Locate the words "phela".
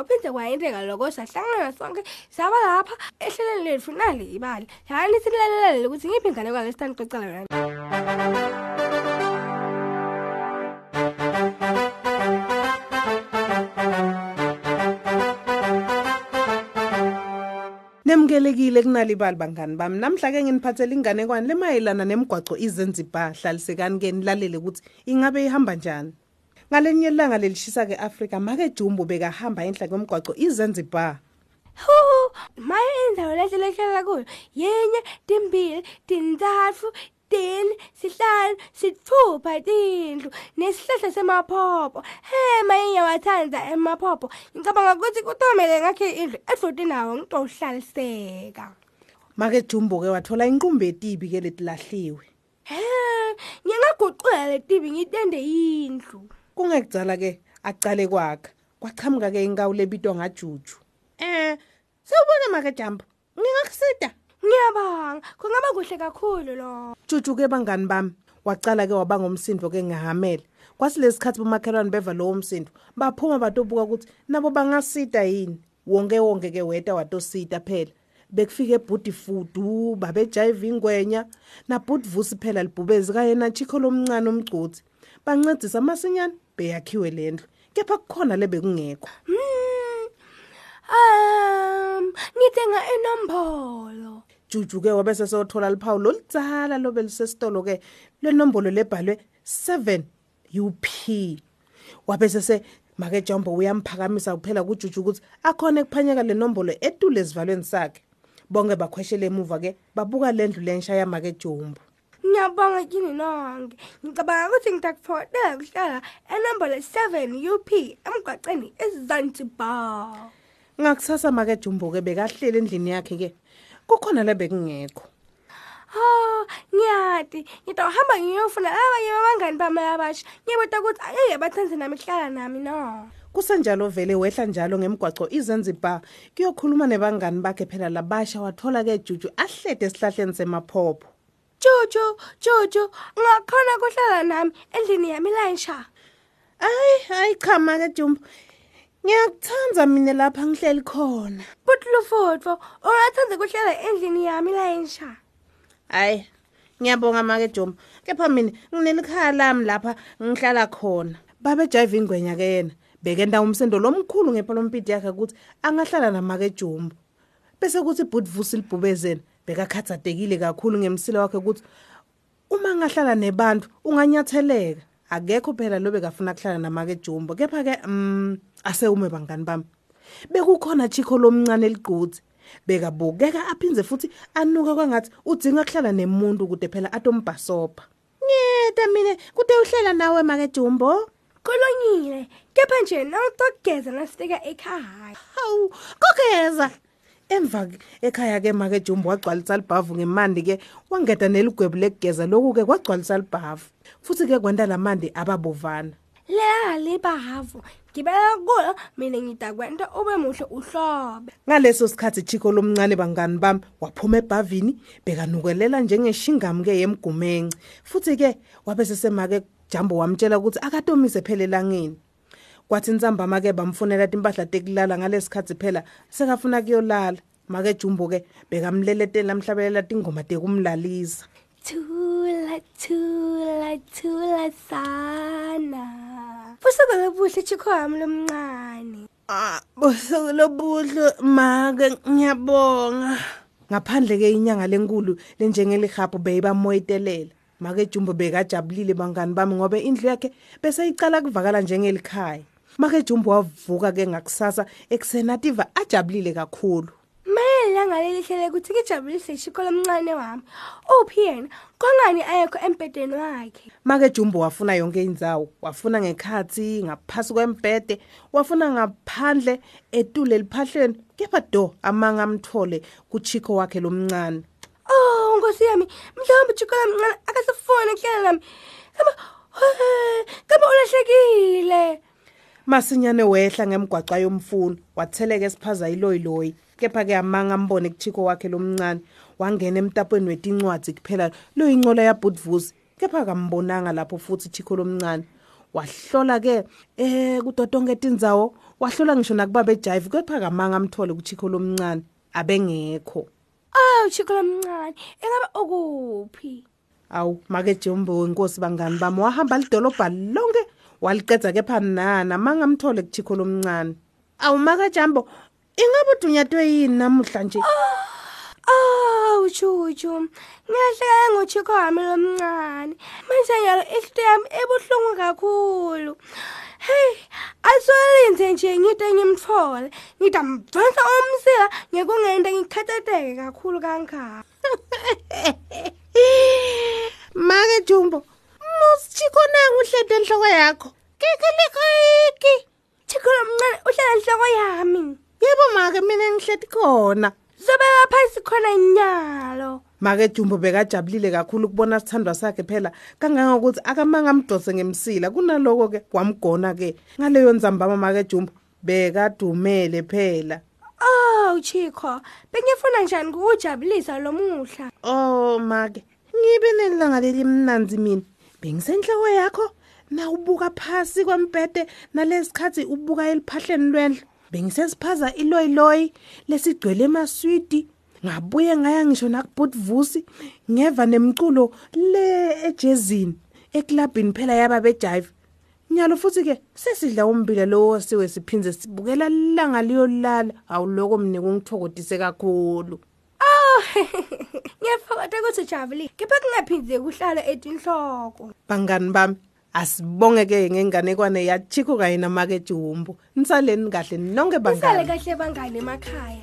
77.60-77.92, 82.36-82.62, 137.66-137.88, 175.54-175.78, 186.68-186.92, 221.22-221.44, 225.58-225.82, 352.62-352.92, 360.02-360.60, 384.32-384.54